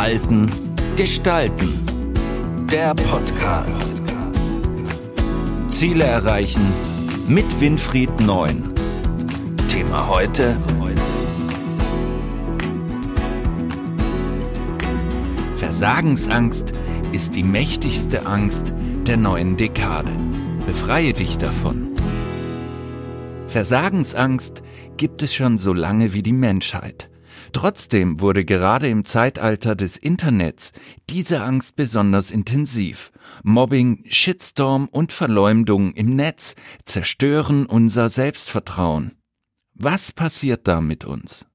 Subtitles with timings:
[0.00, 0.50] Halten,
[0.96, 1.68] Gestalten.
[2.72, 4.00] Der Podcast.
[5.68, 6.66] Ziele erreichen
[7.28, 8.72] mit Winfried Neun.
[9.68, 10.56] Thema heute.
[15.58, 16.72] Versagensangst
[17.12, 18.72] ist die mächtigste Angst
[19.06, 20.12] der neuen Dekade.
[20.64, 21.90] Befreie dich davon.
[23.48, 24.62] Versagensangst
[24.96, 27.09] gibt es schon so lange wie die Menschheit.
[27.52, 30.72] Trotzdem wurde gerade im Zeitalter des Internets
[31.08, 33.10] diese Angst besonders intensiv.
[33.42, 36.54] Mobbing, Shitstorm und Verleumdung im Netz
[36.84, 39.12] zerstören unser Selbstvertrauen.
[39.74, 41.46] Was passiert da mit uns?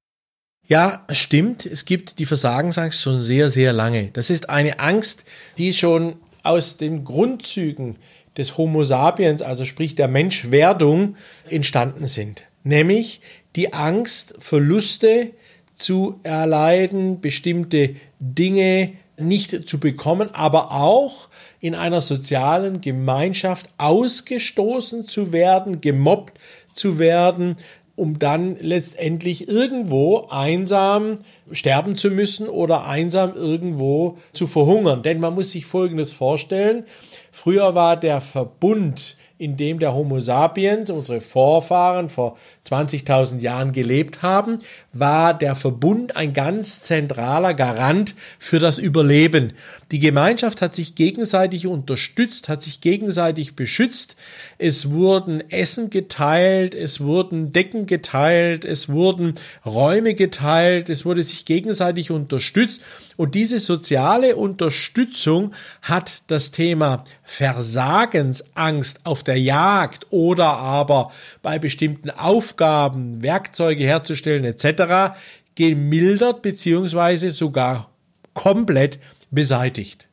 [0.68, 1.66] Ja, stimmt.
[1.66, 4.10] Es gibt die Versagensangst schon sehr, sehr lange.
[4.12, 5.26] Das ist eine Angst,
[5.58, 7.98] die schon aus den Grundzügen
[8.36, 11.16] des Homo sapiens, also sprich der Menschwerdung,
[11.50, 12.44] entstanden sind.
[12.64, 13.22] Nämlich
[13.56, 15.34] die Angst, Verluste
[15.76, 25.32] zu erleiden, bestimmte Dinge nicht zu bekommen, aber auch in einer sozialen Gemeinschaft ausgestoßen zu
[25.32, 26.38] werden, gemobbt
[26.74, 27.56] zu werden,
[27.96, 31.20] um dann letztendlich irgendwo einsam
[31.52, 35.02] sterben zu müssen oder einsam irgendwo zu verhungern.
[35.02, 36.84] Denn man muss sich Folgendes vorstellen.
[37.32, 44.22] Früher war der Verbund in dem der Homo sapiens, unsere Vorfahren vor 20.000 Jahren gelebt
[44.22, 44.60] haben,
[44.92, 49.54] war der Verbund ein ganz zentraler Garant für das Überleben.
[49.92, 54.16] Die Gemeinschaft hat sich gegenseitig unterstützt, hat sich gegenseitig beschützt.
[54.58, 61.46] Es wurden Essen geteilt, es wurden Decken geteilt, es wurden Räume geteilt, es wurde sich
[61.46, 62.82] gegenseitig unterstützt.
[63.16, 71.12] Und diese soziale Unterstützung hat das Thema Versagensangst auf der Jagd oder aber
[71.42, 75.16] bei bestimmten Aufgaben, Werkzeuge herzustellen etc.
[75.56, 77.90] gemildert beziehungsweise sogar
[78.34, 79.00] komplett
[79.32, 80.08] beseitigt.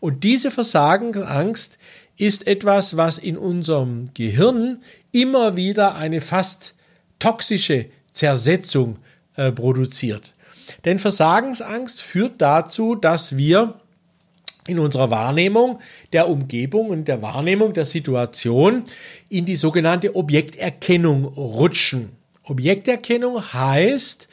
[0.00, 1.78] Und diese Versagensangst
[2.16, 4.82] ist etwas, was in unserem Gehirn
[5.12, 6.74] immer wieder eine fast
[7.18, 8.98] toxische Zersetzung
[9.36, 10.34] äh, produziert.
[10.84, 13.80] Denn Versagensangst führt dazu, dass wir
[14.68, 15.78] in unserer Wahrnehmung
[16.12, 18.84] der Umgebung und der Wahrnehmung der Situation
[19.28, 22.10] in die sogenannte Objekterkennung rutschen.
[22.44, 24.28] Objekterkennung heißt,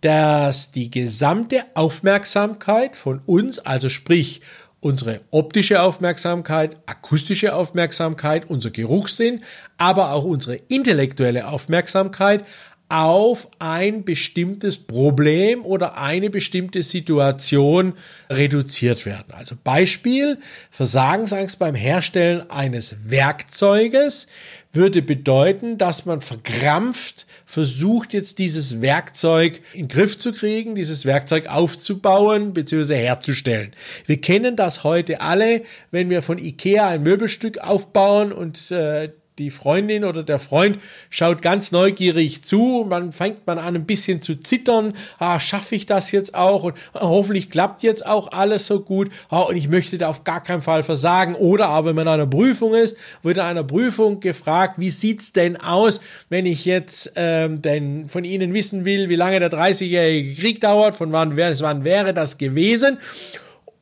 [0.00, 4.40] dass die gesamte Aufmerksamkeit von uns, also sprich
[4.80, 9.42] unsere optische Aufmerksamkeit, akustische Aufmerksamkeit, unser Geruchssinn,
[9.78, 12.44] aber auch unsere intellektuelle Aufmerksamkeit
[12.92, 17.94] auf ein bestimmtes Problem oder eine bestimmte Situation
[18.28, 19.32] reduziert werden.
[19.32, 20.38] Also Beispiel,
[20.70, 24.26] Versagensangst beim Herstellen eines Werkzeuges
[24.74, 31.04] würde bedeuten, dass man verkrampft versucht jetzt dieses Werkzeug in den Griff zu kriegen, dieses
[31.04, 32.96] Werkzeug aufzubauen bzw.
[32.96, 33.74] herzustellen.
[34.06, 39.50] Wir kennen das heute alle, wenn wir von Ikea ein Möbelstück aufbauen und äh, die
[39.50, 40.78] Freundin oder der Freund
[41.08, 45.86] schaut ganz neugierig zu, man fängt man an ein bisschen zu zittern, ah, schaffe ich
[45.86, 46.64] das jetzt auch?
[46.64, 49.10] Und ah, hoffentlich klappt jetzt auch alles so gut.
[49.30, 51.34] Ah, und ich möchte da auf gar keinen Fall versagen.
[51.34, 55.32] Oder aber wenn man in einer Prüfung ist, wird in einer Prüfung gefragt, wie sieht's
[55.32, 60.34] denn aus, wenn ich jetzt ähm, denn von Ihnen wissen will, wie lange der 30-jährige
[60.40, 62.98] Krieg dauert, von wann, wann wäre das gewesen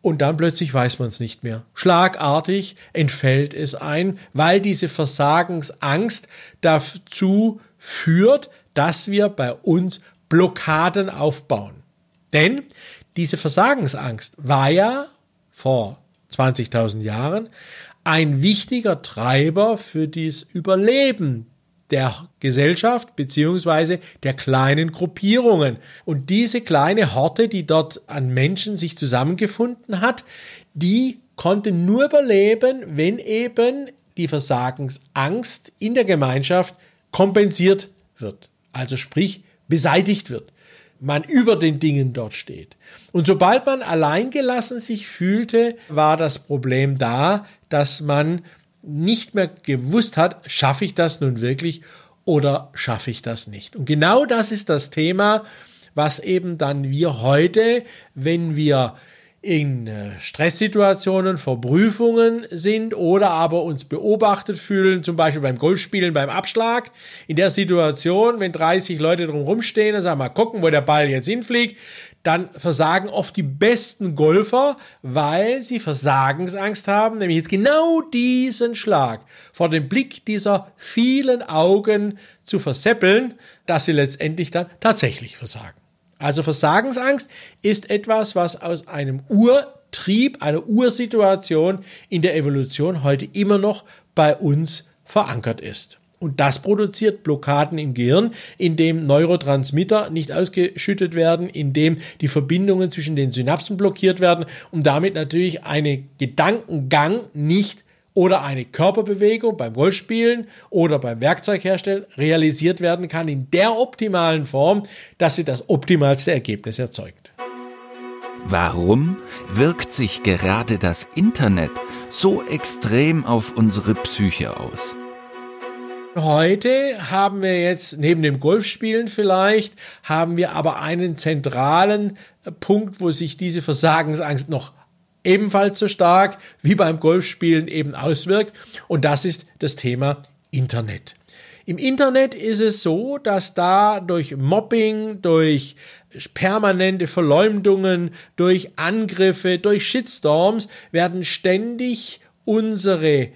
[0.03, 1.63] und dann plötzlich weiß man es nicht mehr.
[1.75, 6.29] Schlagartig entfällt es ein, weil diese Versagensangst
[6.61, 11.83] dazu führt, dass wir bei uns Blockaden aufbauen.
[12.33, 12.63] Denn
[13.17, 15.07] diese Versagensangst war ja
[15.51, 15.99] vor
[16.33, 17.49] 20.000 Jahren
[18.05, 21.50] ein wichtiger Treiber für das Überleben
[21.91, 25.77] der Gesellschaft beziehungsweise der kleinen Gruppierungen.
[26.05, 30.25] Und diese kleine Horte, die dort an Menschen sich zusammengefunden hat,
[30.75, 36.75] die konnte nur überleben, wenn eben die Versagensangst in der Gemeinschaft
[37.11, 38.49] kompensiert wird.
[38.73, 40.53] Also sprich beseitigt wird.
[41.01, 42.77] Man über den Dingen dort steht.
[43.13, 48.43] Und sobald man alleingelassen sich fühlte, war das Problem da, dass man
[48.83, 51.83] nicht mehr gewusst hat, schaffe ich das nun wirklich
[52.25, 53.77] oder schaffe ich das nicht.
[53.77, 55.45] Und genau das ist das Thema,
[55.95, 57.85] was eben dann wir heute,
[58.15, 58.95] wenn wir
[59.43, 66.13] in äh, Stresssituationen vor Prüfungen sind oder aber uns beobachtet fühlen, zum Beispiel beim Golfspielen,
[66.13, 66.91] beim Abschlag.
[67.27, 71.09] In der Situation, wenn 30 Leute drum rumstehen und sagen, mal gucken, wo der Ball
[71.09, 71.79] jetzt hinfliegt,
[72.23, 79.25] dann versagen oft die besten Golfer, weil sie Versagensangst haben, nämlich jetzt genau diesen Schlag
[79.55, 85.80] vor dem Blick dieser vielen Augen zu verseppeln, dass sie letztendlich dann tatsächlich versagen.
[86.21, 87.31] Also Versagensangst
[87.63, 91.79] ist etwas, was aus einem Urtrieb, einer Ursituation
[92.11, 93.85] in der Evolution heute immer noch
[94.15, 95.99] bei uns verankert ist.
[96.19, 103.17] Und das produziert Blockaden im Gehirn, indem Neurotransmitter nicht ausgeschüttet werden, indem die Verbindungen zwischen
[103.17, 107.85] den Synapsen blockiert werden und damit natürlich eine Gedankengang nicht
[108.15, 114.83] oder eine Körperbewegung beim Golfspielen oder beim Werkzeugherstellen realisiert werden kann in der optimalen Form,
[115.19, 117.31] dass sie das optimalste Ergebnis erzeugt.
[118.47, 119.19] Warum
[119.53, 121.71] wirkt sich gerade das Internet
[122.11, 124.97] so extrem auf unsere Psyche aus?
[126.17, 132.17] Heute haben wir jetzt neben dem Golfspielen vielleicht, haben wir aber einen zentralen
[132.59, 134.73] Punkt, wo sich diese Versagensangst noch
[135.25, 138.53] ebenfalls so stark wie beim Golfspielen eben auswirkt.
[138.89, 141.15] Und das ist das Thema Internet.
[141.67, 145.77] Im Internet ist es so, dass da durch Mobbing, durch
[146.35, 153.29] permanente Verleumdungen, durch Angriffe, durch Shitstorms werden ständig unsere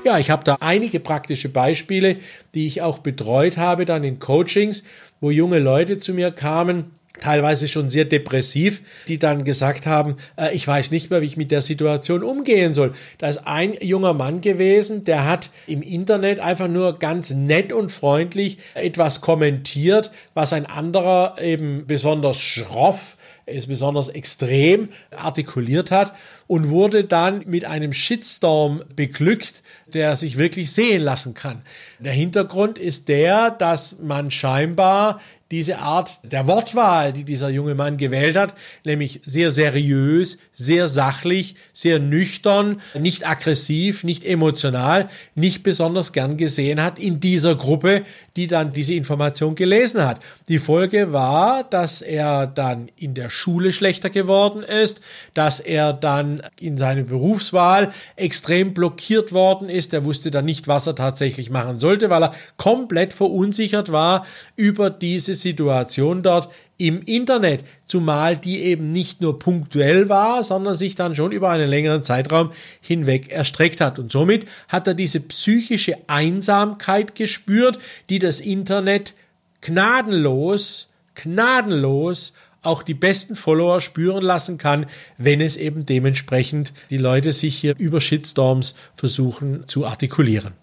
[0.04, 2.16] Ja, ich habe da einige praktische Beispiele,
[2.54, 4.82] die ich auch betreut habe dann in Coachings,
[5.20, 6.90] wo junge Leute zu mir kamen,
[7.20, 11.36] teilweise schon sehr depressiv, die dann gesagt haben, äh, ich weiß nicht mehr, wie ich
[11.36, 12.94] mit der Situation umgehen soll.
[13.18, 17.92] Da ist ein junger Mann gewesen, der hat im Internet einfach nur ganz nett und
[17.92, 26.12] freundlich etwas kommentiert, was ein anderer eben besonders schroff es besonders extrem artikuliert hat
[26.52, 31.62] und wurde dann mit einem Shitstorm beglückt, der sich wirklich sehen lassen kann.
[31.98, 35.18] Der Hintergrund ist der, dass man scheinbar
[35.52, 38.54] diese Art der Wortwahl, die dieser junge Mann gewählt hat,
[38.86, 46.82] nämlich sehr seriös, sehr sachlich, sehr nüchtern, nicht aggressiv, nicht emotional, nicht besonders gern gesehen
[46.82, 48.02] hat in dieser Gruppe,
[48.34, 50.20] die dann diese Information gelesen hat.
[50.48, 55.02] Die Folge war, dass er dann in der Schule schlechter geworden ist,
[55.34, 59.92] dass er dann in seiner Berufswahl extrem blockiert worden ist.
[59.92, 64.90] Er wusste dann nicht, was er tatsächlich machen sollte, weil er komplett verunsichert war über
[64.90, 71.14] diese Situation dort im Internet, zumal die eben nicht nur punktuell war, sondern sich dann
[71.14, 74.00] schon über einen längeren Zeitraum hinweg erstreckt hat.
[74.00, 77.78] Und somit hat er diese psychische Einsamkeit gespürt,
[78.10, 79.14] die das Internet
[79.60, 82.32] gnadenlos, gnadenlos
[82.62, 84.86] auch die besten Follower spüren lassen kann,
[85.18, 90.54] wenn es eben dementsprechend die Leute sich hier über Shitstorms versuchen zu artikulieren.